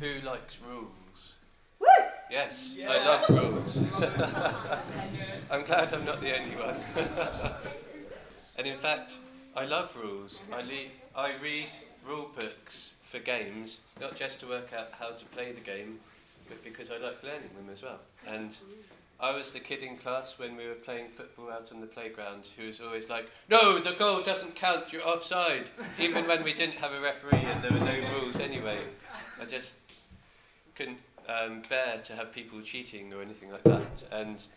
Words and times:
Who 0.00 0.20
likes 0.26 0.58
rules? 0.68 1.32
Woo! 1.80 1.86
Yes, 2.30 2.76
Yeah. 2.78 2.90
I 2.92 3.04
love 3.04 3.28
rules. 3.30 3.82
I'm 5.50 5.64
glad 5.64 5.92
I'm 5.92 6.04
not 6.04 6.20
the 6.20 6.38
only 6.38 6.54
one. 6.56 6.76
and 8.58 8.66
in 8.66 8.78
fact, 8.78 9.16
I 9.56 9.64
love 9.64 9.96
rules. 9.96 10.40
I, 10.52 10.62
le- 10.62 10.92
I 11.16 11.32
read 11.42 11.68
rule 12.06 12.30
books 12.38 12.94
for 13.02 13.18
games, 13.18 13.80
not 14.00 14.14
just 14.14 14.40
to 14.40 14.46
work 14.46 14.72
out 14.72 14.88
how 14.92 15.10
to 15.10 15.24
play 15.26 15.52
the 15.52 15.60
game, 15.60 15.98
but 16.48 16.62
because 16.62 16.90
I 16.90 16.98
like 16.98 17.22
learning 17.22 17.50
them 17.56 17.68
as 17.72 17.82
well. 17.82 17.98
And 18.26 18.56
I 19.18 19.34
was 19.34 19.50
the 19.50 19.58
kid 19.60 19.82
in 19.82 19.96
class 19.96 20.38
when 20.38 20.56
we 20.56 20.68
were 20.68 20.74
playing 20.74 21.08
football 21.08 21.50
out 21.50 21.72
on 21.72 21.80
the 21.80 21.86
playground 21.86 22.48
who 22.56 22.66
was 22.66 22.80
always 22.80 23.08
like, 23.08 23.28
No, 23.48 23.78
the 23.78 23.92
goal 23.98 24.22
doesn't 24.22 24.54
count, 24.54 24.92
you're 24.92 25.06
offside, 25.06 25.70
even 25.98 26.26
when 26.28 26.44
we 26.44 26.52
didn't 26.52 26.76
have 26.76 26.92
a 26.92 27.00
referee 27.00 27.38
and 27.42 27.62
there 27.62 27.72
were 27.72 27.84
no 27.84 28.20
rules 28.20 28.38
anyway. 28.38 28.78
I 29.40 29.44
just 29.44 29.74
couldn't 30.78 30.98
um, 31.28 31.60
bear 31.68 31.98
to 32.04 32.14
have 32.14 32.32
people 32.32 32.60
cheating 32.62 33.12
or 33.12 33.20
anything 33.20 33.50
like 33.50 33.64
that. 33.64 34.04
And 34.12 34.48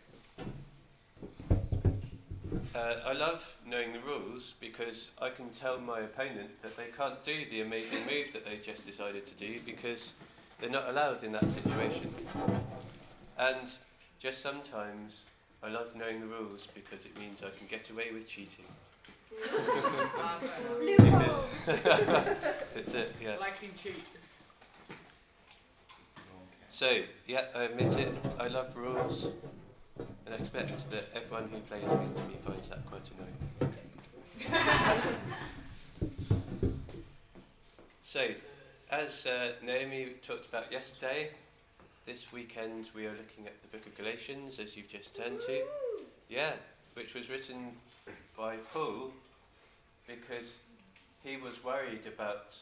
uh, 2.76 2.96
I 3.06 3.14
love 3.14 3.58
knowing 3.66 3.92
the 3.92 4.00
rules 4.02 4.54
because 4.60 5.10
I 5.20 5.30
can 5.30 5.50
tell 5.50 5.80
my 5.80 6.02
opponent 6.02 6.62
that 6.62 6.78
they 6.78 6.90
can't 6.96 7.22
do 7.24 7.34
the 7.50 7.62
amazing 7.62 8.06
move 8.06 8.32
that 8.34 8.46
they 8.46 8.58
just 8.58 8.86
decided 8.86 9.26
to 9.26 9.36
do 9.36 9.60
because 9.66 10.14
they're 10.60 10.70
not 10.70 10.88
allowed 10.90 11.24
in 11.24 11.32
that 11.32 11.50
situation. 11.50 12.14
And 13.40 13.72
just 14.20 14.42
sometimes 14.42 15.26
I 15.64 15.70
love 15.70 15.96
knowing 15.96 16.20
the 16.22 16.28
rules 16.28 16.68
because 16.76 17.06
it 17.06 17.18
means 17.20 17.42
I 17.42 17.50
can 17.58 17.66
get 17.68 17.90
away 17.90 18.12
with 18.14 18.28
cheating. 18.28 18.66
because 20.86 21.46
it's 22.76 22.94
it, 22.94 23.16
yeah. 23.24 23.38
Liking 23.40 23.72
cheat. 23.82 24.06
So, 26.82 26.90
yeah, 27.28 27.46
I 27.54 27.66
admit 27.66 27.96
it, 27.96 28.12
I 28.40 28.48
love 28.48 28.76
rules, 28.76 29.30
and 30.00 30.34
I 30.34 30.36
expect 30.36 30.90
that 30.90 31.10
everyone 31.14 31.48
who 31.50 31.60
plays 31.60 31.92
against 31.92 32.28
me 32.28 32.34
finds 32.44 32.70
that 32.70 32.84
quite 32.88 33.04
annoying. 33.12 33.38
so, 38.02 38.26
as 38.90 39.28
uh, 39.28 39.52
Naomi 39.62 40.14
talked 40.26 40.50
about 40.50 40.72
yesterday, 40.72 41.30
this 42.08 42.34
weekend 42.34 42.90
we 42.96 43.06
are 43.06 43.12
looking 43.12 43.46
at 43.46 43.62
the 43.62 43.68
book 43.68 43.86
of 43.86 43.96
Galatians, 43.96 44.58
as 44.58 44.76
you've 44.76 44.90
just 44.90 45.16
turned 45.16 45.40
to. 45.42 45.64
Yeah, 46.30 46.54
which 46.96 47.14
was 47.14 47.30
written 47.30 47.74
by 48.36 48.56
Paul 48.74 49.12
because 50.08 50.58
he 51.24 51.38
was 51.38 51.64
worried 51.64 52.08
about 52.08 52.56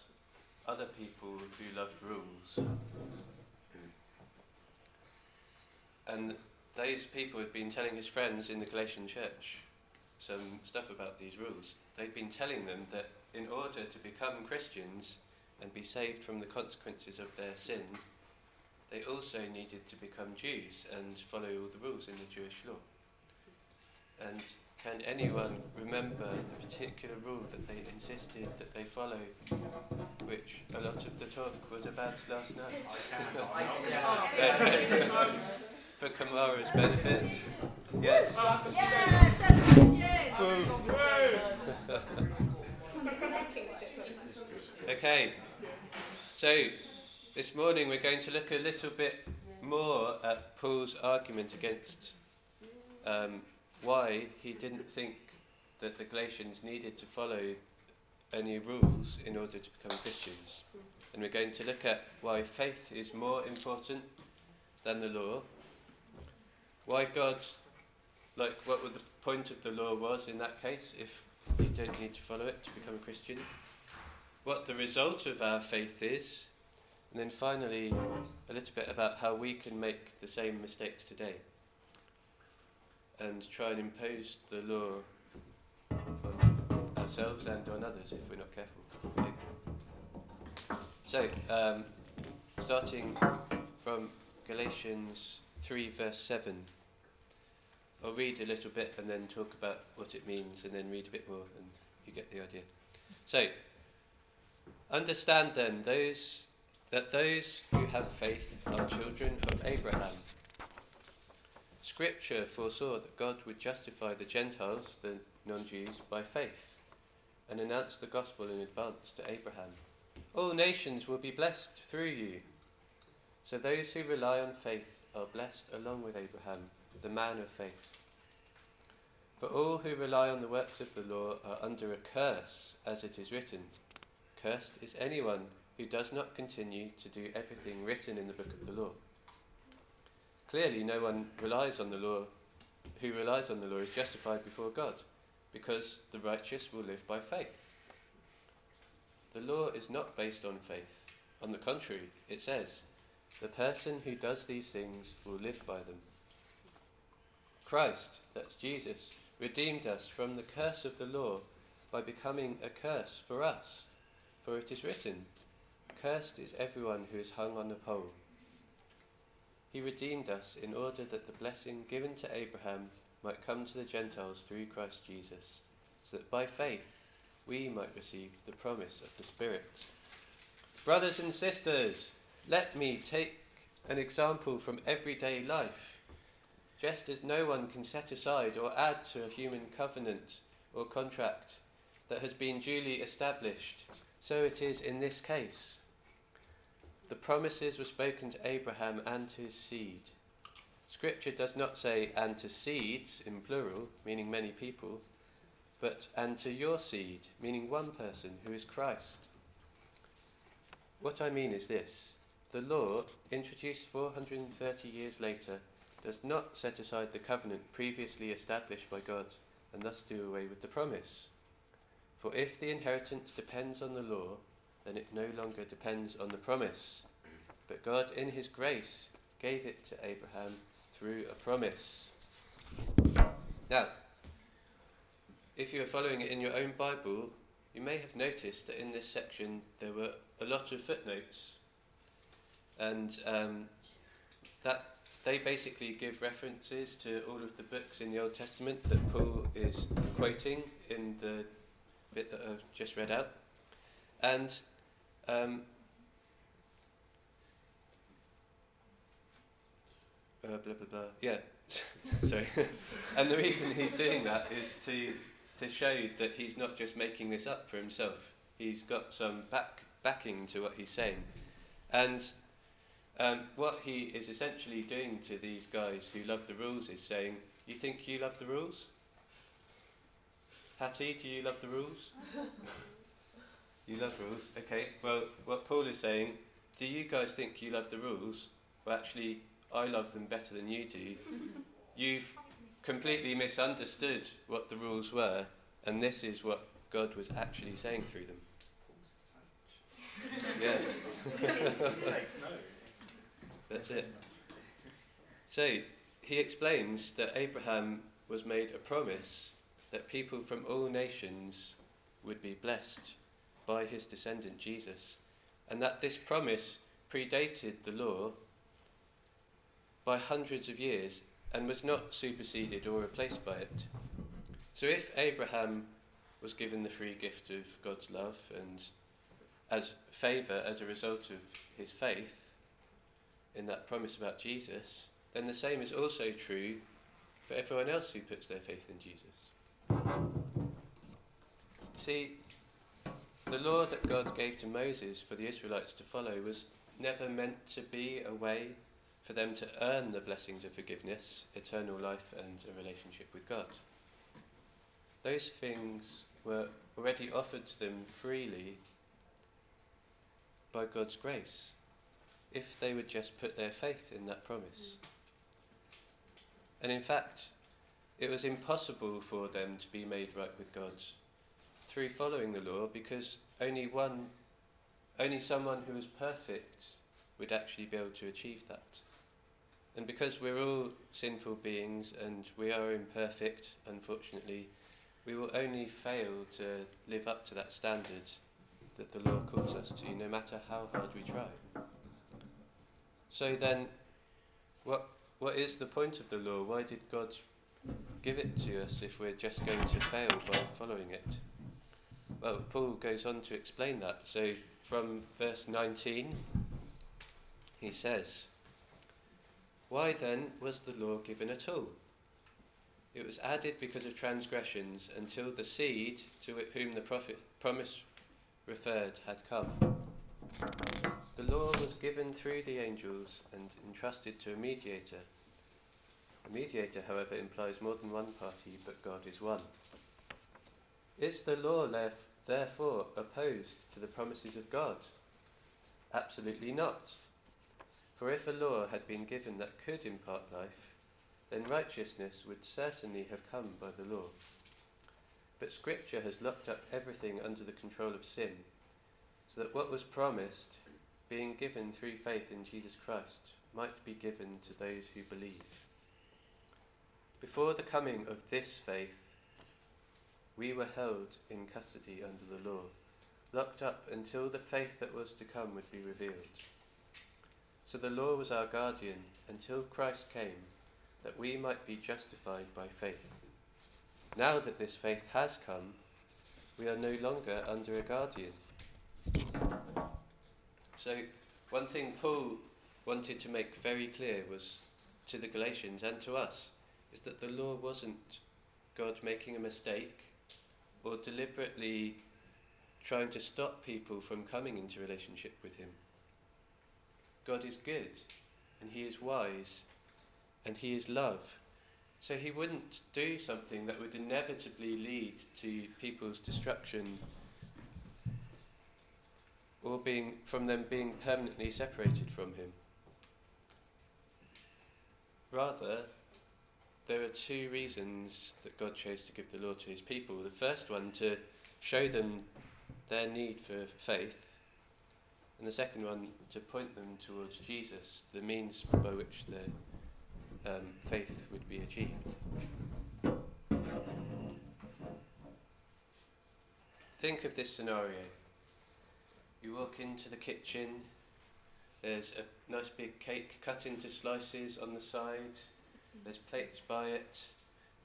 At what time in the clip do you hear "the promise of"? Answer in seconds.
178.48-179.16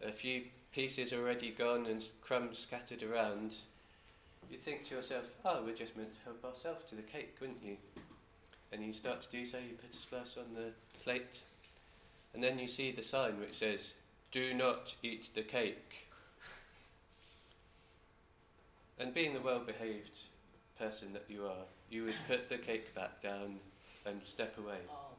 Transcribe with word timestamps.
a 0.04 0.10
few 0.10 0.42
pieces 0.72 1.12
already 1.12 1.52
gone 1.52 1.86
and 1.86 2.04
crumbs 2.20 2.58
scattered 2.58 3.04
around. 3.04 3.56
You'd 4.50 4.62
think 4.62 4.84
to 4.88 4.96
yourself, 4.96 5.24
oh, 5.44 5.62
we're 5.64 5.76
just 5.76 5.96
meant 5.96 6.12
to 6.14 6.20
help 6.24 6.44
ourselves 6.44 6.84
to 6.88 6.96
the 6.96 7.02
cake, 7.02 7.36
wouldn't 7.40 7.62
you? 7.64 7.76
And 8.72 8.84
you 8.84 8.92
start 8.92 9.22
to 9.22 9.30
do 9.30 9.46
so, 9.46 9.58
you 9.58 9.76
put 9.80 9.96
a 9.96 10.02
slice 10.02 10.36
on 10.36 10.54
the 10.56 10.72
plate, 11.04 11.42
and 12.34 12.42
then 12.42 12.58
you 12.58 12.66
see 12.66 12.90
the 12.90 13.02
sign 13.02 13.38
which 13.38 13.58
says, 13.58 13.94
do 14.32 14.52
not 14.54 14.96
eat 15.04 15.30
the 15.34 15.42
cake. 15.42 16.08
And 18.98 19.14
being 19.14 19.34
the 19.34 19.40
well 19.40 19.60
behaved 19.60 20.18
person 20.78 21.12
that 21.12 21.24
you 21.28 21.44
are, 21.44 21.64
you 21.90 22.04
would 22.04 22.14
put 22.28 22.48
the 22.48 22.58
cake 22.58 22.94
back 22.94 23.22
down 23.22 23.56
and 24.06 24.20
step 24.24 24.56
away. 24.58 24.78
Oh, 24.90 25.14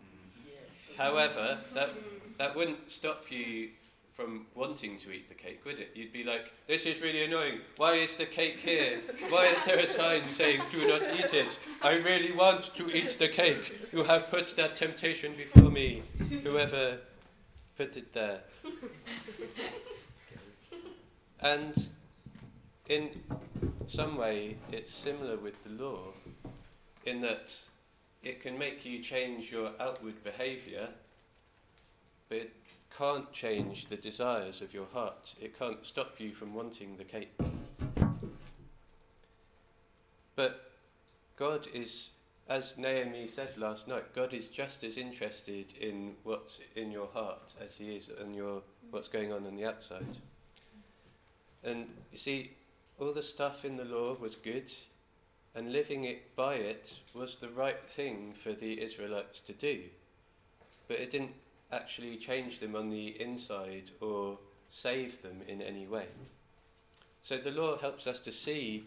However, 0.97 1.57
that, 1.73 1.89
that 2.37 2.55
wouldn't 2.55 2.89
stop 2.89 3.29
you 3.29 3.69
from 4.13 4.45
wanting 4.55 4.97
to 4.97 5.11
eat 5.11 5.27
the 5.27 5.33
cake, 5.33 5.59
would 5.65 5.77
it? 5.77 5.91
You'd 5.93 6.13
be 6.13 6.23
like, 6.23 6.53
this 6.67 6.85
is 6.85 7.01
really 7.01 7.25
annoying. 7.25 7.59
Why 7.75 7.93
is 7.93 8.15
the 8.15 8.25
cake 8.25 8.59
here? 8.59 9.01
Why 9.29 9.47
is 9.47 9.63
there 9.65 9.77
a 9.77 9.85
sign 9.85 10.29
saying, 10.29 10.61
do 10.71 10.87
not 10.87 11.01
eat 11.01 11.33
it? 11.33 11.59
I 11.81 11.97
really 11.97 12.31
want 12.31 12.73
to 12.75 12.95
eat 12.95 13.19
the 13.19 13.27
cake. 13.27 13.89
You 13.91 14.03
have 14.03 14.29
put 14.31 14.55
that 14.55 14.77
temptation 14.77 15.33
before 15.35 15.69
me, 15.69 16.01
whoever 16.43 16.99
put 17.77 17.97
it 17.97 18.13
there. 18.13 18.39
And 21.41 21.89
in 22.89 23.09
some 23.87 24.17
way, 24.17 24.57
it's 24.71 24.93
similar 24.93 25.37
with 25.37 25.63
the 25.63 25.83
law 25.83 26.13
in 27.05 27.21
that 27.21 27.53
it 28.23 28.41
can 28.41 28.57
make 28.57 28.83
you 28.85 28.99
change 28.99 29.51
your 29.51 29.71
outward 29.79 30.23
behaviour, 30.23 30.89
but 32.29 32.37
it 32.39 32.53
can't 32.97 33.31
change 33.31 33.87
the 33.87 33.97
desires 33.97 34.61
of 34.61 34.73
your 34.73 34.87
heart. 34.93 35.35
It 35.39 35.57
can't 35.57 35.85
stop 35.85 36.19
you 36.19 36.33
from 36.33 36.53
wanting 36.53 36.97
the 36.97 37.03
cake. 37.03 37.31
But 40.35 40.71
God 41.37 41.67
is, 41.73 42.09
as 42.49 42.77
Naomi 42.77 43.27
said 43.27 43.57
last 43.57 43.87
night, 43.87 44.15
God 44.15 44.33
is 44.33 44.47
just 44.47 44.83
as 44.83 44.97
interested 44.97 45.73
in 45.79 46.15
what's 46.23 46.59
in 46.75 46.91
your 46.91 47.07
heart 47.13 47.53
as 47.63 47.75
He 47.75 47.95
is 47.95 48.09
in 48.21 48.33
your 48.33 48.61
what's 48.89 49.07
going 49.07 49.31
on 49.31 49.45
on 49.45 49.55
the 49.55 49.65
outside. 49.65 50.17
And 51.63 51.87
you 52.11 52.17
see, 52.17 52.51
all 52.99 53.11
the 53.11 53.23
stuff 53.23 53.65
in 53.65 53.77
the 53.77 53.85
law 53.85 54.15
was 54.19 54.35
good, 54.35 54.71
and 55.53 55.71
living 55.71 56.03
it 56.03 56.35
by 56.35 56.55
it 56.55 56.99
was 57.13 57.35
the 57.35 57.49
right 57.49 57.89
thing 57.89 58.33
for 58.33 58.53
the 58.53 58.81
Israelites 58.81 59.39
to 59.41 59.53
do. 59.53 59.81
But 60.87 60.99
it 60.99 61.11
didn't 61.11 61.33
actually 61.71 62.17
change 62.17 62.59
them 62.59 62.75
on 62.75 62.89
the 62.89 63.19
inside 63.21 63.91
or 64.01 64.37
save 64.69 65.21
them 65.21 65.41
in 65.47 65.61
any 65.61 65.87
way. 65.87 66.07
So 67.23 67.37
the 67.37 67.51
law 67.51 67.77
helps 67.77 68.05
us 68.07 68.19
to 68.21 68.31
see, 68.31 68.85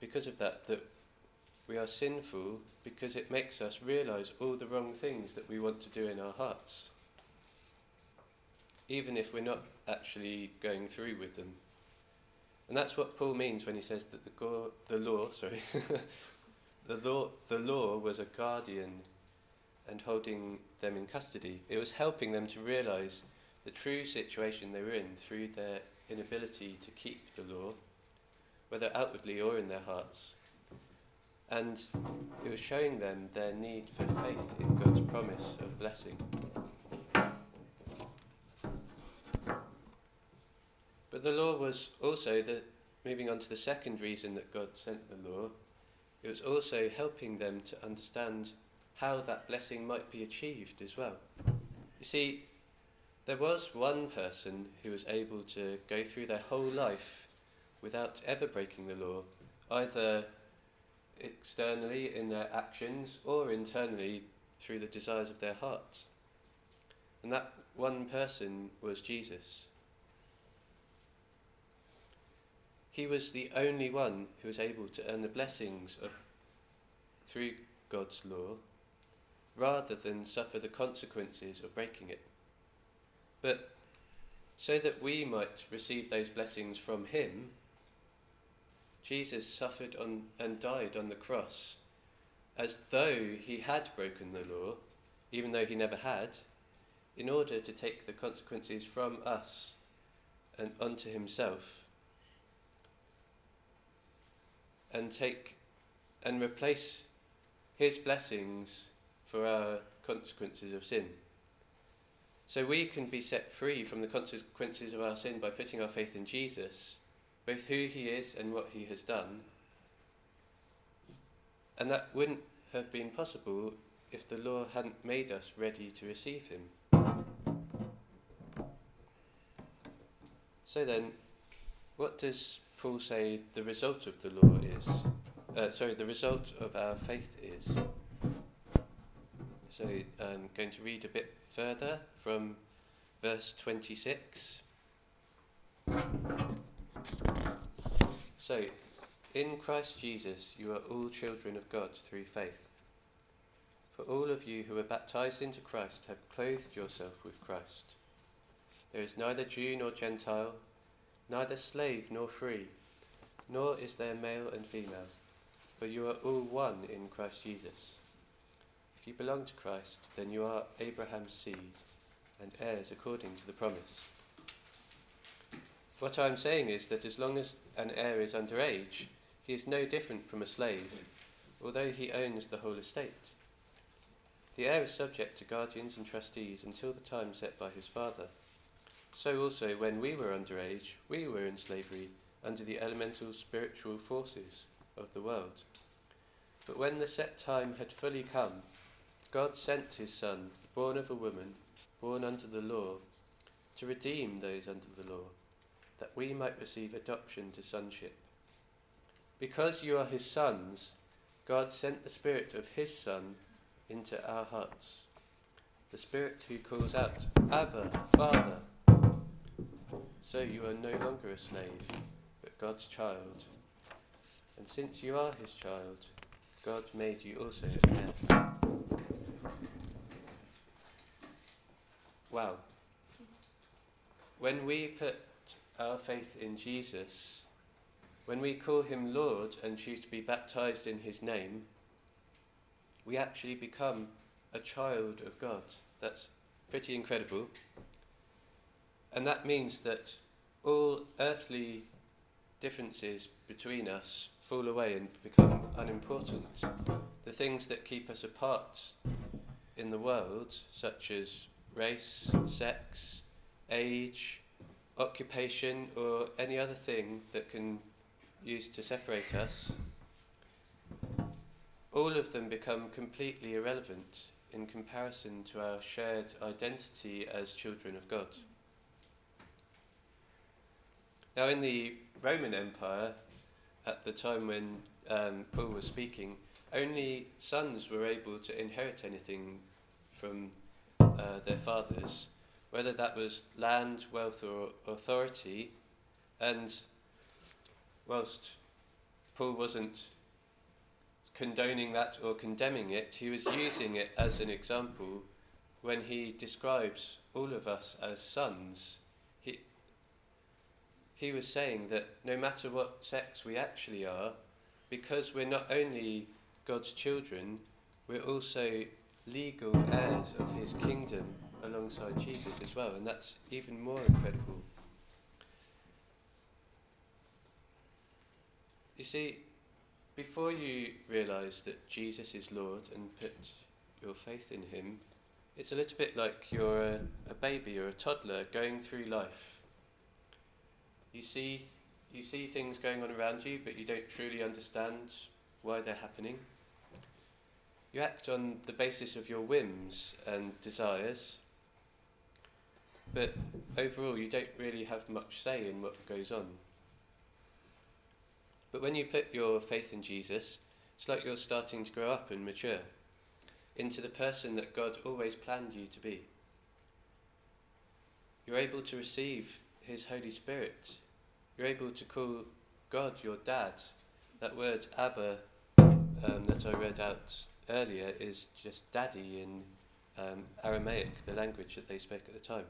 because 0.00 0.26
of 0.26 0.38
that, 0.38 0.66
that 0.68 0.84
we 1.66 1.76
are 1.76 1.86
sinful 1.86 2.60
because 2.82 3.16
it 3.16 3.30
makes 3.30 3.60
us 3.60 3.80
realize 3.82 4.32
all 4.40 4.56
the 4.56 4.66
wrong 4.66 4.92
things 4.92 5.32
that 5.32 5.48
we 5.48 5.58
want 5.58 5.80
to 5.80 5.88
do 5.88 6.06
in 6.06 6.20
our 6.20 6.32
hearts, 6.32 6.90
even 8.88 9.16
if 9.16 9.32
we're 9.32 9.40
not 9.40 9.62
actually 9.88 10.52
going 10.62 10.86
through 10.86 11.16
with 11.18 11.36
them. 11.36 11.52
And 12.68 12.76
that's 12.76 12.96
what 12.96 13.16
Paul 13.16 13.34
means 13.34 13.66
when 13.66 13.74
he 13.74 13.82
says 13.82 14.06
that 14.06 14.24
the, 14.24 14.30
go- 14.30 14.72
the 14.88 14.98
law, 14.98 15.30
sorry, 15.32 15.62
the 16.86 16.96
law, 16.96 17.30
the 17.48 17.58
law 17.58 17.98
was 17.98 18.18
a 18.18 18.24
guardian 18.24 19.00
and 19.88 20.00
holding 20.00 20.58
them 20.80 20.96
in 20.96 21.06
custody. 21.06 21.60
It 21.68 21.78
was 21.78 21.92
helping 21.92 22.32
them 22.32 22.46
to 22.48 22.60
realize 22.60 23.22
the 23.64 23.70
true 23.70 24.04
situation 24.04 24.72
they 24.72 24.82
were 24.82 24.92
in 24.94 25.16
through 25.16 25.48
their 25.48 25.80
inability 26.08 26.78
to 26.82 26.90
keep 26.92 27.34
the 27.34 27.42
law, 27.42 27.72
whether 28.68 28.90
outwardly 28.94 29.40
or 29.40 29.58
in 29.58 29.68
their 29.68 29.80
hearts. 29.80 30.34
And 31.50 31.80
it 32.44 32.50
was 32.50 32.60
showing 32.60 32.98
them 32.98 33.28
their 33.34 33.52
need 33.52 33.88
for 33.96 34.06
faith 34.22 34.60
in 34.60 34.74
God's 34.76 35.00
promise 35.02 35.54
of 35.60 35.78
blessing. 35.78 36.16
But 41.14 41.22
the 41.22 41.30
law 41.30 41.56
was 41.56 41.90
also 42.02 42.42
the 42.42 42.62
moving 43.04 43.30
on 43.30 43.38
to 43.38 43.48
the 43.48 43.54
second 43.54 44.00
reason 44.00 44.34
that 44.34 44.52
God 44.52 44.70
sent 44.74 45.08
the 45.08 45.30
law. 45.30 45.50
It 46.24 46.28
was 46.28 46.40
also 46.40 46.88
helping 46.88 47.38
them 47.38 47.60
to 47.66 47.84
understand 47.84 48.50
how 48.96 49.20
that 49.20 49.46
blessing 49.46 49.86
might 49.86 50.10
be 50.10 50.24
achieved 50.24 50.82
as 50.82 50.96
well. 50.96 51.14
You 51.46 52.04
see, 52.04 52.46
there 53.26 53.36
was 53.36 53.76
one 53.76 54.08
person 54.08 54.66
who 54.82 54.90
was 54.90 55.04
able 55.06 55.42
to 55.54 55.78
go 55.88 56.02
through 56.02 56.26
their 56.26 56.42
whole 56.50 56.64
life 56.64 57.28
without 57.80 58.20
ever 58.26 58.48
breaking 58.48 58.88
the 58.88 58.96
law, 58.96 59.22
either 59.70 60.24
externally 61.20 62.16
in 62.16 62.28
their 62.28 62.48
actions 62.52 63.18
or 63.24 63.52
internally 63.52 64.24
through 64.58 64.80
the 64.80 64.86
desires 64.86 65.30
of 65.30 65.38
their 65.38 65.54
heart. 65.54 66.00
And 67.22 67.32
that 67.32 67.52
one 67.76 68.06
person 68.06 68.70
was 68.80 69.00
Jesus. 69.00 69.66
He 72.94 73.08
was 73.08 73.32
the 73.32 73.50
only 73.56 73.90
one 73.90 74.28
who 74.40 74.46
was 74.46 74.60
able 74.60 74.86
to 74.86 75.12
earn 75.12 75.22
the 75.22 75.28
blessings 75.28 75.98
of 76.00 76.12
through 77.26 77.54
God's 77.88 78.22
law 78.24 78.54
rather 79.56 79.96
than 79.96 80.24
suffer 80.24 80.60
the 80.60 80.68
consequences 80.68 81.58
of 81.58 81.74
breaking 81.74 82.10
it. 82.10 82.20
But 83.42 83.70
so 84.56 84.78
that 84.78 85.02
we 85.02 85.24
might 85.24 85.64
receive 85.72 86.08
those 86.08 86.28
blessings 86.28 86.78
from 86.78 87.06
him, 87.06 87.50
Jesus 89.02 89.52
suffered 89.52 89.96
on 89.96 90.26
and 90.38 90.60
died 90.60 90.96
on 90.96 91.08
the 91.08 91.16
cross 91.16 91.78
as 92.56 92.78
though 92.90 93.34
he 93.40 93.58
had 93.58 93.90
broken 93.96 94.32
the 94.32 94.44
law, 94.54 94.74
even 95.32 95.50
though 95.50 95.66
he 95.66 95.74
never 95.74 95.96
had, 95.96 96.38
in 97.16 97.28
order 97.28 97.58
to 97.58 97.72
take 97.72 98.06
the 98.06 98.12
consequences 98.12 98.84
from 98.84 99.18
us 99.26 99.72
and 100.56 100.70
onto 100.80 101.10
himself 101.10 101.83
and 104.94 105.10
take 105.12 105.56
and 106.22 106.40
replace 106.40 107.02
his 107.76 107.98
blessings 107.98 108.84
for 109.26 109.46
our 109.46 109.80
consequences 110.06 110.72
of 110.72 110.84
sin. 110.84 111.06
So 112.46 112.64
we 112.64 112.86
can 112.86 113.06
be 113.06 113.20
set 113.20 113.52
free 113.52 113.84
from 113.84 114.00
the 114.00 114.06
consequences 114.06 114.94
of 114.94 115.00
our 115.00 115.16
sin 115.16 115.40
by 115.40 115.50
putting 115.50 115.82
our 115.82 115.88
faith 115.88 116.14
in 116.14 116.24
Jesus, 116.24 116.98
both 117.46 117.66
who 117.66 117.86
he 117.86 118.08
is 118.08 118.34
and 118.38 118.54
what 118.54 118.68
he 118.72 118.84
has 118.84 119.02
done. 119.02 119.40
And 121.78 121.90
that 121.90 122.10
wouldn't 122.14 122.40
have 122.72 122.92
been 122.92 123.10
possible 123.10 123.72
if 124.12 124.28
the 124.28 124.38
law 124.38 124.66
hadn't 124.72 125.04
made 125.04 125.32
us 125.32 125.52
ready 125.56 125.90
to 125.90 126.06
receive 126.06 126.48
him. 126.48 126.62
So 130.64 130.84
then, 130.84 131.12
what 131.96 132.18
does 132.18 132.60
Paul 132.84 133.00
say 133.00 133.40
the 133.54 133.62
result 133.62 134.06
of 134.06 134.20
the 134.20 134.28
law 134.28 134.58
is. 134.76 135.04
Uh, 135.56 135.70
sorry, 135.70 135.94
the 135.94 136.04
result 136.04 136.52
of 136.60 136.76
our 136.76 136.94
faith 136.94 137.34
is. 137.42 137.78
So 139.70 139.88
I'm 140.20 140.50
going 140.54 140.70
to 140.70 140.82
read 140.82 141.06
a 141.06 141.08
bit 141.08 141.32
further 141.56 142.00
from 142.22 142.56
verse 143.22 143.54
26. 143.58 144.60
So, 148.36 148.64
in 149.32 149.56
Christ 149.56 149.98
Jesus, 149.98 150.54
you 150.58 150.72
are 150.72 150.82
all 150.90 151.08
children 151.08 151.56
of 151.56 151.66
God 151.70 151.88
through 151.94 152.26
faith. 152.26 152.82
For 153.96 154.02
all 154.02 154.30
of 154.30 154.46
you 154.46 154.62
who 154.64 154.76
are 154.76 154.82
baptized 154.82 155.40
into 155.40 155.60
Christ 155.62 156.04
have 156.08 156.28
clothed 156.28 156.76
yourself 156.76 157.24
with 157.24 157.40
Christ. 157.40 157.94
There 158.92 159.00
is 159.00 159.16
neither 159.16 159.44
Jew 159.44 159.74
nor 159.74 159.90
Gentile 159.90 160.52
neither 161.28 161.56
slave 161.56 162.06
nor 162.10 162.28
free, 162.28 162.66
nor 163.48 163.78
is 163.78 163.94
there 163.94 164.14
male 164.14 164.48
and 164.48 164.66
female, 164.66 165.08
for 165.78 165.86
you 165.86 166.08
are 166.08 166.16
all 166.24 166.42
one 166.42 166.78
in 166.92 167.08
Christ 167.08 167.42
Jesus. 167.42 167.94
If 169.00 169.06
you 169.06 169.14
belong 169.14 169.44
to 169.44 169.52
Christ, 169.54 170.06
then 170.16 170.30
you 170.30 170.44
are 170.44 170.64
Abraham's 170.80 171.32
seed 171.32 171.72
and 172.40 172.50
heirs 172.60 172.90
according 172.90 173.36
to 173.36 173.46
the 173.46 173.52
promise. 173.52 174.04
What 175.98 176.18
I'm 176.18 176.36
saying 176.36 176.68
is 176.68 176.86
that 176.86 177.04
as 177.04 177.18
long 177.18 177.38
as 177.38 177.56
an 177.76 177.90
heir 177.92 178.20
is 178.20 178.34
under 178.34 178.60
age, 178.60 179.08
he 179.46 179.54
is 179.54 179.66
no 179.66 179.84
different 179.84 180.28
from 180.28 180.42
a 180.42 180.46
slave, 180.46 180.90
although 181.62 181.90
he 181.90 182.12
owns 182.12 182.46
the 182.46 182.58
whole 182.58 182.74
estate. 182.74 183.30
The 184.56 184.68
heir 184.68 184.84
is 184.84 184.92
subject 184.92 185.38
to 185.38 185.44
guardians 185.44 185.96
and 185.96 186.06
trustees 186.06 186.64
until 186.64 186.92
the 186.92 187.00
time 187.00 187.34
set 187.34 187.58
by 187.58 187.70
his 187.70 187.86
father. 187.86 188.28
So 189.16 189.42
also, 189.42 189.76
when 189.76 190.00
we 190.00 190.16
were 190.16 190.36
underage, 190.36 190.94
we 191.08 191.28
were 191.28 191.46
in 191.46 191.56
slavery 191.56 192.10
under 192.44 192.64
the 192.64 192.80
elemental 192.80 193.32
spiritual 193.32 193.96
forces 193.96 194.66
of 194.96 195.12
the 195.14 195.20
world. 195.20 195.62
But 196.66 196.78
when 196.78 196.98
the 196.98 197.06
set 197.06 197.38
time 197.38 197.74
had 197.78 197.92
fully 197.92 198.24
come, 198.24 198.62
God 199.30 199.56
sent 199.56 199.94
his 199.94 200.12
Son, 200.12 200.50
born 200.74 200.98
of 200.98 201.10
a 201.10 201.14
woman, 201.14 201.54
born 202.00 202.24
under 202.24 202.46
the 202.46 202.60
law, 202.60 202.96
to 203.76 203.86
redeem 203.86 204.40
those 204.40 204.68
under 204.68 204.86
the 204.96 205.10
law, 205.10 205.24
that 206.00 206.10
we 206.14 206.32
might 206.32 206.60
receive 206.60 206.94
adoption 206.94 207.50
to 207.52 207.62
sonship. 207.62 208.14
Because 209.40 209.82
you 209.82 209.96
are 209.96 210.06
his 210.06 210.24
sons, 210.24 210.92
God 211.46 211.72
sent 211.72 212.04
the 212.04 212.10
Spirit 212.10 212.54
of 212.54 212.66
his 212.68 212.96
Son 212.96 213.36
into 213.88 214.22
our 214.28 214.44
hearts, 214.44 215.02
the 215.92 215.98
Spirit 215.98 216.44
who 216.48 216.58
calls 216.58 216.94
out, 216.94 217.26
Abba, 217.50 217.90
Father. 218.16 218.58
So 220.26 220.40
you 220.40 220.64
are 220.66 220.74
no 220.74 220.90
longer 221.04 221.30
a 221.30 221.38
slave, 221.38 221.82
but 222.42 222.58
God's 222.58 222.86
child. 222.86 223.44
And 224.58 224.66
since 224.66 225.02
you 225.02 225.16
are 225.16 225.30
his 225.40 225.54
child, 225.54 226.06
God 226.64 226.84
made 226.92 227.22
you 227.24 227.36
also 227.36 227.66
heir. 227.88 228.52
Wow. 232.30 232.54
When 234.38 234.66
we 234.66 234.88
put 234.88 235.16
our 235.78 235.98
faith 235.98 236.36
in 236.40 236.56
Jesus, 236.56 237.42
when 238.26 238.40
we 238.40 238.54
call 238.54 238.82
him 238.82 239.14
Lord 239.14 239.56
and 239.62 239.78
choose 239.78 240.00
to 240.00 240.10
be 240.10 240.20
baptized 240.20 240.86
in 240.86 240.98
his 240.98 241.22
name, 241.22 241.62
we 243.04 243.16
actually 243.16 243.54
become 243.54 244.08
a 244.52 244.58
child 244.58 245.20
of 245.26 245.38
God. 245.38 245.62
That's 246.00 246.28
pretty 246.70 246.94
incredible. 246.94 247.48
And 249.14 249.26
that 249.26 249.46
means 249.46 249.78
that 249.80 250.16
all 250.64 251.02
earthly 251.20 251.84
differences 252.60 253.28
between 253.46 253.88
us 253.88 254.30
fall 254.40 254.66
away 254.66 254.94
and 254.94 255.08
become 255.22 255.60
unimportant. 255.76 256.64
The 257.24 257.32
things 257.32 257.66
that 257.66 257.84
keep 257.84 258.10
us 258.10 258.24
apart 258.24 258.92
in 259.76 259.90
the 259.90 259.98
world, 259.98 260.56
such 260.72 261.10
as 261.10 261.46
race, 261.74 262.34
sex, 262.44 263.22
age, 263.70 264.40
occupation, 264.98 265.90
or 265.96 266.28
any 266.38 266.58
other 266.58 266.74
thing 266.74 267.22
that 267.32 267.50
can 267.50 267.78
use 268.44 268.68
to 268.68 268.82
separate 268.82 269.34
us, 269.34 269.72
all 271.92 272.16
of 272.16 272.32
them 272.32 272.48
become 272.48 272.88
completely 272.90 273.54
irrelevant 273.54 274.24
in 274.52 274.66
comparison 274.66 275.44
to 275.44 275.60
our 275.60 275.80
shared 275.80 276.26
identity 276.42 277.26
as 277.28 277.52
children 277.52 277.96
of 277.96 278.06
God. 278.08 278.26
Now, 281.36 281.48
in 281.48 281.60
the 281.60 281.96
Roman 282.22 282.54
Empire, 282.54 283.12
at 283.86 284.04
the 284.04 284.12
time 284.12 284.46
when 284.46 284.76
um, 285.10 285.44
Paul 285.50 285.66
was 285.66 285.84
speaking, 285.84 286.36
only 286.72 287.26
sons 287.38 287.90
were 287.90 288.06
able 288.06 288.38
to 288.38 288.60
inherit 288.60 289.02
anything 289.04 289.58
from 290.12 290.52
uh, 291.00 291.40
their 291.44 291.56
fathers, 291.56 292.28
whether 292.70 292.92
that 292.92 293.16
was 293.16 293.42
land, 293.58 294.06
wealth, 294.12 294.44
or 294.44 294.68
authority. 294.86 295.72
And 296.40 296.72
whilst 298.06 298.50
Paul 299.36 299.54
wasn't 299.54 300.04
condoning 301.34 301.92
that 301.94 302.16
or 302.22 302.34
condemning 302.34 302.90
it, 302.90 303.16
he 303.16 303.30
was 303.30 303.44
using 303.46 303.96
it 303.96 304.12
as 304.16 304.38
an 304.38 304.50
example 304.50 305.22
when 305.82 306.02
he 306.02 306.32
describes 306.38 307.18
all 307.34 307.52
of 307.52 307.66
us 307.66 307.96
as 308.00 308.20
sons. 308.20 308.98
He, 311.24 311.32
was 311.32 311.46
saying 311.46 311.88
that 311.88 312.06
no 312.22 312.36
matter 312.36 312.68
what 312.68 312.98
sex 313.00 313.46
we 313.46 313.56
actually 313.56 314.04
are, 314.04 314.32
because 314.90 315.34
we're 315.34 315.46
not 315.46 315.70
only 315.70 316.28
God's 316.66 316.92
children, 316.92 317.60
we're 318.08 318.20
also 318.20 318.84
legal 319.26 319.74
heirs 319.90 320.34
of 320.38 320.52
his 320.54 320.74
kingdom 320.74 321.24
alongside 321.62 322.18
Jesus 322.20 322.60
as 322.62 322.76
well, 322.76 322.94
and 322.94 323.06
that's 323.06 323.36
even 323.50 323.80
more 323.80 324.00
incredible. 324.06 324.62
You 328.98 329.04
see, 329.04 329.38
before 330.16 330.52
you 330.52 330.92
realise 331.08 331.62
that 331.62 331.88
Jesus 331.88 332.34
is 332.34 332.52
Lord 332.52 332.82
and 332.94 333.08
put 333.18 333.34
your 334.02 334.14
faith 334.14 334.52
in 334.52 334.60
him, 334.60 334.98
it's 335.56 335.72
a 335.72 335.76
little 335.76 335.96
bit 335.96 336.18
like 336.18 336.50
you're 336.50 336.82
a, 336.82 337.00
a 337.30 337.34
baby 337.34 337.78
or 337.78 337.88
a 337.88 337.92
toddler 337.92 338.44
going 338.52 338.78
through 338.78 339.04
life. 339.04 339.53
You 341.14 341.22
see, 341.22 341.64
you 342.12 342.22
see 342.22 342.48
things 342.48 342.76
going 342.76 343.02
on 343.02 343.12
around 343.12 343.44
you, 343.44 343.60
but 343.64 343.78
you 343.78 343.84
don't 343.84 344.08
truly 344.08 344.42
understand 344.42 344.98
why 345.62 345.80
they're 345.80 345.94
happening. 345.94 346.38
You 347.92 348.00
act 348.00 348.28
on 348.28 348.56
the 348.66 348.72
basis 348.72 349.14
of 349.14 349.28
your 349.28 349.40
whims 349.40 350.16
and 350.26 350.60
desires, 350.60 351.38
but 353.14 353.32
overall, 353.78 354.18
you 354.18 354.28
don't 354.28 354.48
really 354.58 354.82
have 354.82 355.08
much 355.08 355.40
say 355.40 355.68
in 355.68 355.80
what 355.80 356.04
goes 356.06 356.32
on. 356.32 356.46
But 358.72 358.82
when 358.82 358.96
you 358.96 359.04
put 359.04 359.32
your 359.32 359.60
faith 359.60 359.92
in 359.92 360.02
Jesus, 360.02 360.58
it's 360.96 361.08
like 361.08 361.24
you're 361.24 361.36
starting 361.36 361.84
to 361.84 361.92
grow 361.92 362.10
up 362.10 362.32
and 362.32 362.44
mature 362.44 362.80
into 363.76 364.00
the 364.00 364.08
person 364.08 364.56
that 364.56 364.74
God 364.74 364.98
always 365.04 365.36
planned 365.36 365.74
you 365.74 365.86
to 365.86 366.00
be. 366.00 366.22
You're 368.46 368.58
able 368.58 368.82
to 368.82 368.96
receive 368.96 369.60
His 369.80 370.06
Holy 370.06 370.32
Spirit. 370.32 370.96
You're 371.56 371.68
able 371.68 371.90
to 371.90 372.04
call 372.04 372.38
God 372.90 373.14
your 373.22 373.36
dad. 373.44 373.74
That 374.40 374.56
word 374.56 374.88
Abba 374.98 375.38
um, 375.78 376.44
that 376.46 376.66
I 376.66 376.72
read 376.72 376.98
out 376.98 377.46
earlier 377.70 378.12
is 378.18 378.48
just 378.60 378.90
daddy 378.90 379.40
in 379.42 379.62
um, 380.18 380.44
Aramaic, 380.64 381.24
the 381.26 381.32
language 381.32 381.76
that 381.76 381.86
they 381.86 381.98
spoke 381.98 382.22
at 382.26 382.34
the 382.34 382.40
time. 382.40 382.64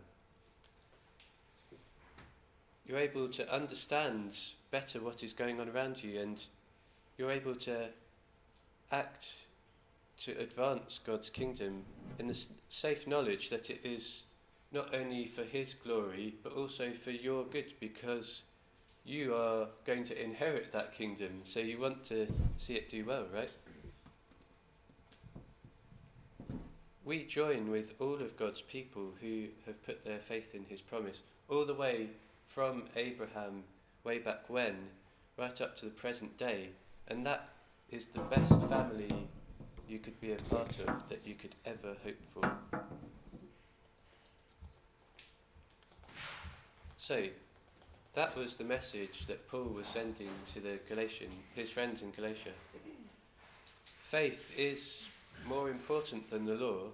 You're 2.86 2.98
able 2.98 3.28
to 3.28 3.50
understand 3.50 4.36
better 4.70 5.00
what 5.00 5.22
is 5.22 5.32
going 5.32 5.60
on 5.60 5.70
around 5.70 6.04
you, 6.04 6.20
and 6.20 6.44
you're 7.16 7.30
able 7.30 7.54
to 7.54 7.88
act 8.92 9.36
to 10.18 10.32
advance 10.38 11.00
God's 11.04 11.30
kingdom 11.30 11.84
in 12.18 12.26
the 12.26 12.38
safe 12.68 13.06
knowledge 13.06 13.48
that 13.48 13.70
it 13.70 13.80
is 13.82 14.24
not 14.72 14.94
only 14.94 15.24
for 15.24 15.42
His 15.42 15.72
glory, 15.72 16.34
but 16.42 16.52
also 16.52 16.92
for 16.92 17.12
your 17.12 17.44
good, 17.44 17.72
because 17.80 18.42
you 19.04 19.34
are 19.34 19.66
going 19.84 20.04
to 20.04 20.22
inherit 20.22 20.72
that 20.72 20.92
kingdom, 20.92 21.40
so 21.44 21.60
you 21.60 21.78
want 21.78 22.04
to 22.04 22.26
see 22.56 22.74
it 22.74 22.88
do 22.88 23.04
well, 23.04 23.26
right? 23.32 23.52
we 27.04 27.22
join 27.24 27.70
with 27.70 27.92
all 28.00 28.14
of 28.14 28.36
God's 28.36 28.62
people 28.62 29.10
who 29.20 29.44
have 29.66 29.82
put 29.84 30.04
their 30.04 30.18
faith 30.18 30.54
in 30.54 30.64
his 30.64 30.80
promise, 30.80 31.20
all 31.48 31.66
the 31.66 31.74
way 31.74 32.08
from 32.46 32.84
Abraham, 32.96 33.64
way 34.04 34.18
back 34.18 34.48
when, 34.48 34.76
right 35.38 35.60
up 35.60 35.76
to 35.76 35.84
the 35.84 35.90
present 35.90 36.36
day. 36.38 36.70
And 37.08 37.26
that 37.26 37.50
is 37.90 38.06
the 38.06 38.20
best 38.20 38.60
family 38.68 39.28
you 39.86 39.98
could 39.98 40.18
be 40.20 40.32
a 40.32 40.36
part 40.36 40.80
of 40.80 41.08
that 41.10 41.20
you 41.26 41.34
could 41.34 41.54
ever 41.66 41.94
hope 42.02 42.16
for. 42.32 42.50
So, 46.96 47.24
that 48.14 48.36
was 48.36 48.54
the 48.54 48.64
message 48.64 49.26
that 49.26 49.48
Paul 49.48 49.64
was 49.64 49.86
sending 49.86 50.30
to 50.52 50.60
the 50.60 50.78
Galatian, 50.88 51.30
his 51.54 51.70
friends 51.70 52.02
in 52.02 52.12
Galatia. 52.12 52.52
Faith 54.04 54.52
is 54.56 55.08
more 55.46 55.68
important 55.68 56.30
than 56.30 56.46
the 56.46 56.54
law, 56.54 56.84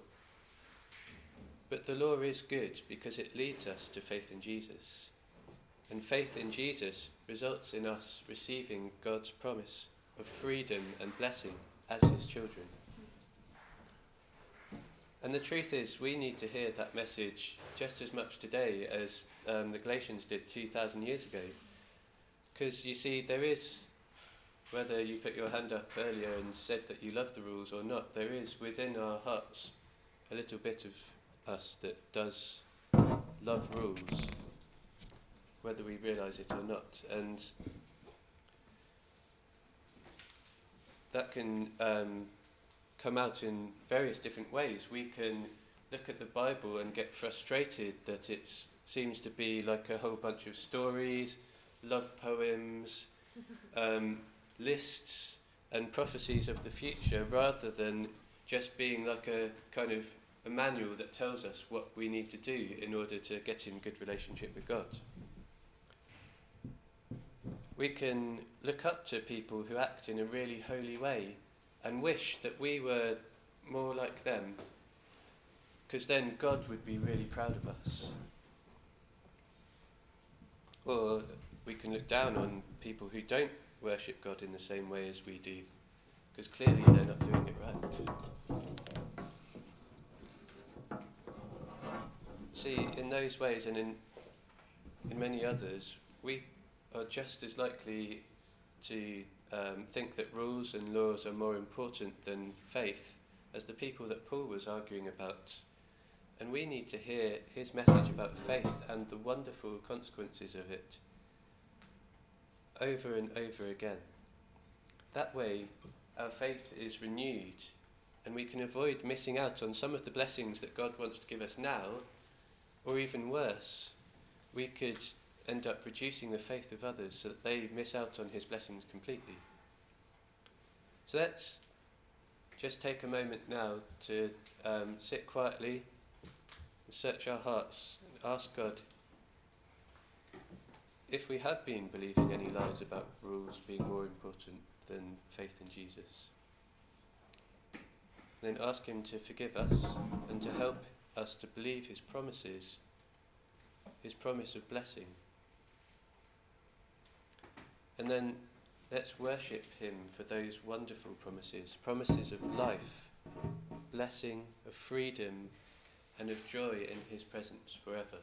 but 1.69 1.85
the 1.85 1.95
law 1.95 2.19
is 2.19 2.41
good 2.41 2.81
because 2.89 3.19
it 3.19 3.35
leads 3.35 3.67
us 3.67 3.87
to 3.89 4.01
faith 4.01 4.31
in 4.31 4.41
Jesus. 4.41 5.09
And 5.91 6.03
faith 6.03 6.37
in 6.37 6.51
Jesus 6.51 7.09
results 7.27 7.73
in 7.73 7.85
us 7.85 8.23
receiving 8.27 8.91
God's 9.03 9.29
promise 9.29 9.87
of 10.19 10.25
freedom 10.25 10.83
and 10.99 11.15
blessing 11.17 11.53
as 11.89 12.01
his 12.01 12.25
children. 12.25 12.65
And 15.23 15.33
the 15.33 15.39
truth 15.39 15.73
is, 15.73 15.99
we 16.01 16.15
need 16.15 16.37
to 16.39 16.47
hear 16.47 16.71
that 16.71 16.95
message 16.95 17.57
just 17.75 18.01
as 18.01 18.13
much 18.13 18.39
today 18.39 18.87
as 18.91 19.25
um, 19.47 19.71
the 19.71 19.77
Galatians 19.77 20.25
did 20.25 20.47
2,000 20.47 21.03
years 21.03 21.25
ago. 21.25 21.41
Because 22.53 22.85
you 22.85 22.95
see, 22.95 23.21
there 23.21 23.43
is 23.43 23.81
whether 24.71 25.01
you 25.01 25.17
put 25.17 25.35
your 25.35 25.49
hand 25.49 25.73
up 25.73 25.89
earlier 25.97 26.33
and 26.37 26.55
said 26.55 26.87
that 26.87 27.03
you 27.03 27.11
love 27.11 27.35
the 27.35 27.41
rules 27.41 27.73
or 27.73 27.83
not, 27.83 28.15
there 28.15 28.33
is 28.33 28.59
within 28.59 28.95
our 28.97 29.19
hearts 29.19 29.71
a 30.31 30.35
little 30.35 30.57
bit 30.57 30.85
of 30.85 31.53
us 31.53 31.75
that 31.81 31.97
does 32.13 32.59
love 33.43 33.69
rules, 33.77 34.27
whether 35.61 35.83
we 35.83 35.97
realise 35.97 36.39
it 36.39 36.51
or 36.51 36.63
not. 36.67 37.01
And 37.11 37.43
that 41.11 41.33
can 41.33 41.69
um, 41.81 42.27
come 43.01 43.17
out 43.17 43.43
in 43.43 43.69
various 43.89 44.19
different 44.19 44.51
ways. 44.51 44.87
We 44.91 45.05
can 45.05 45.45
look 45.91 46.07
at 46.07 46.19
the 46.19 46.25
Bible 46.25 46.77
and 46.77 46.93
get 46.93 47.13
frustrated 47.13 47.95
that 48.05 48.29
it 48.29 48.49
seems 48.85 49.19
to 49.21 49.29
be 49.29 49.61
like 49.61 49.89
a 49.89 49.97
whole 49.97 50.15
bunch 50.15 50.47
of 50.47 50.55
stories, 50.55 51.37
love 51.83 52.15
poems, 52.17 53.07
um, 53.77 54.19
lists, 54.59 55.37
and 55.71 55.91
prophecies 55.91 56.49
of 56.49 56.63
the 56.63 56.69
future, 56.69 57.25
rather 57.29 57.71
than 57.71 58.07
just 58.45 58.77
being 58.77 59.05
like 59.05 59.27
a 59.27 59.49
kind 59.71 59.91
of 59.91 60.05
a 60.45 60.49
manual 60.49 60.95
that 60.95 61.13
tells 61.13 61.45
us 61.45 61.65
what 61.69 61.89
we 61.95 62.09
need 62.09 62.29
to 62.29 62.37
do 62.37 62.69
in 62.81 62.93
order 62.93 63.17
to 63.17 63.39
get 63.39 63.67
in 63.67 63.79
good 63.79 63.99
relationship 64.01 64.53
with 64.55 64.67
God. 64.67 64.85
We 67.77 67.89
can 67.89 68.39
look 68.63 68.85
up 68.85 69.05
to 69.07 69.19
people 69.19 69.63
who 69.67 69.77
act 69.77 70.09
in 70.09 70.19
a 70.19 70.25
really 70.25 70.59
holy 70.67 70.97
way 70.97 71.35
and 71.83 72.01
wish 72.01 72.37
that 72.43 72.59
we 72.59 72.79
were 72.79 73.15
more 73.69 73.93
like 73.95 74.23
them, 74.23 74.55
because 75.87 76.05
then 76.05 76.35
God 76.39 76.67
would 76.69 76.85
be 76.85 76.97
really 76.97 77.25
proud 77.25 77.55
of 77.55 77.67
us. 77.67 78.09
Or 80.85 81.23
we 81.65 81.73
can 81.73 81.93
look 81.93 82.07
down 82.07 82.37
on 82.37 82.63
people 82.81 83.07
who 83.11 83.21
don't 83.21 83.51
worship 83.81 84.23
God 84.23 84.41
in 84.43 84.51
the 84.51 84.59
same 84.59 84.89
way 84.89 85.09
as 85.09 85.25
we 85.25 85.37
do, 85.37 85.57
because 86.31 86.47
clearly 86.47 86.83
they're 86.85 87.05
not 87.05 87.19
doing 87.19 87.47
it 87.47 87.55
right. 87.63 87.75
See, 92.53 92.87
in 92.97 93.09
those 93.09 93.39
ways 93.39 93.65
and 93.65 93.77
in, 93.77 93.95
in 95.09 95.17
many 95.17 95.43
others, 95.43 95.95
we 96.21 96.43
are 96.93 97.05
just 97.05 97.41
as 97.41 97.57
likely 97.57 98.21
to 98.83 99.23
um, 99.51 99.85
think 99.91 100.15
that 100.15 100.33
rules 100.33 100.73
and 100.73 100.93
laws 100.93 101.25
are 101.25 101.33
more 101.33 101.55
important 101.55 102.25
than 102.25 102.53
faith 102.69 103.17
as 103.53 103.65
the 103.65 103.73
people 103.73 104.07
that 104.07 104.27
Paul 104.29 104.45
was 104.45 104.67
arguing 104.67 105.07
about. 105.07 105.55
And 106.39 106.51
we 106.51 106.65
need 106.65 106.89
to 106.89 106.97
hear 106.97 107.37
his 107.53 107.73
message 107.73 108.09
about 108.09 108.37
faith 108.37 108.83
and 108.89 109.07
the 109.09 109.17
wonderful 109.17 109.77
consequences 109.87 110.55
of 110.55 110.71
it 110.71 110.97
over 112.79 113.15
and 113.15 113.29
over 113.37 113.67
again. 113.67 113.97
That 115.13 115.35
way, 115.35 115.65
our 116.17 116.29
faith 116.29 116.73
is 116.79 117.01
renewed 117.01 117.63
and 118.25 118.35
we 118.35 118.45
can 118.45 118.61
avoid 118.61 119.03
missing 119.03 119.37
out 119.37 119.63
on 119.63 119.73
some 119.73 119.93
of 119.93 120.05
the 120.05 120.11
blessings 120.11 120.59
that 120.59 120.75
God 120.75 120.97
wants 120.99 121.19
to 121.19 121.27
give 121.27 121.41
us 121.41 121.57
now, 121.57 121.85
or 122.85 122.99
even 122.99 123.29
worse, 123.29 123.91
we 124.53 124.67
could 124.67 124.99
end 125.47 125.67
up 125.67 125.85
reducing 125.85 126.31
the 126.31 126.37
faith 126.37 126.71
of 126.71 126.83
others 126.83 127.15
so 127.15 127.29
that 127.29 127.43
they 127.43 127.69
miss 127.73 127.95
out 127.95 128.19
on 128.19 128.29
his 128.29 128.45
blessings 128.45 128.85
completely. 128.89 129.35
So 131.05 131.17
let's 131.17 131.61
just 132.57 132.81
take 132.81 133.03
a 133.03 133.07
moment 133.07 133.41
now 133.49 133.75
to 134.01 134.29
um, 134.63 134.95
sit 134.97 135.25
quietly 135.25 135.83
and 136.21 136.93
search 136.93 137.27
our 137.27 137.39
hearts 137.39 137.99
and 138.05 138.31
ask 138.31 138.55
God 138.55 138.81
if 141.09 141.27
we 141.27 141.37
have 141.39 141.65
been 141.65 141.87
believing 141.87 142.31
any 142.31 142.49
lies 142.51 142.81
about 142.81 143.09
rules 143.21 143.59
being 143.67 143.85
more 143.87 144.03
important 144.03 144.57
than 144.87 145.17
faith 145.29 145.59
in 145.59 145.69
Jesus. 145.69 146.27
Then 148.41 148.57
ask 148.61 148.85
Him 148.85 149.03
to 149.03 149.19
forgive 149.19 149.57
us 149.57 149.97
and 150.29 150.41
to 150.41 150.51
help 150.53 150.83
us 151.17 151.35
to 151.35 151.47
believe 151.47 151.87
His 151.87 151.99
promises, 151.99 152.77
His 154.01 154.13
promise 154.13 154.55
of 154.55 154.67
blessing. 154.69 155.05
And 158.01 158.09
then 158.09 158.35
let's 158.91 159.19
worship 159.19 159.63
Him 159.79 159.93
for 160.17 160.23
those 160.23 160.57
wonderful 160.65 161.11
promises 161.11 161.77
promises 161.83 162.31
of 162.31 162.41
life, 162.55 163.11
blessing, 163.91 164.41
of 164.65 164.73
freedom, 164.73 165.51
and 166.17 166.31
of 166.31 166.47
joy 166.47 166.87
in 166.89 166.97
His 167.11 167.23
presence 167.23 167.77
forever. 167.85 168.17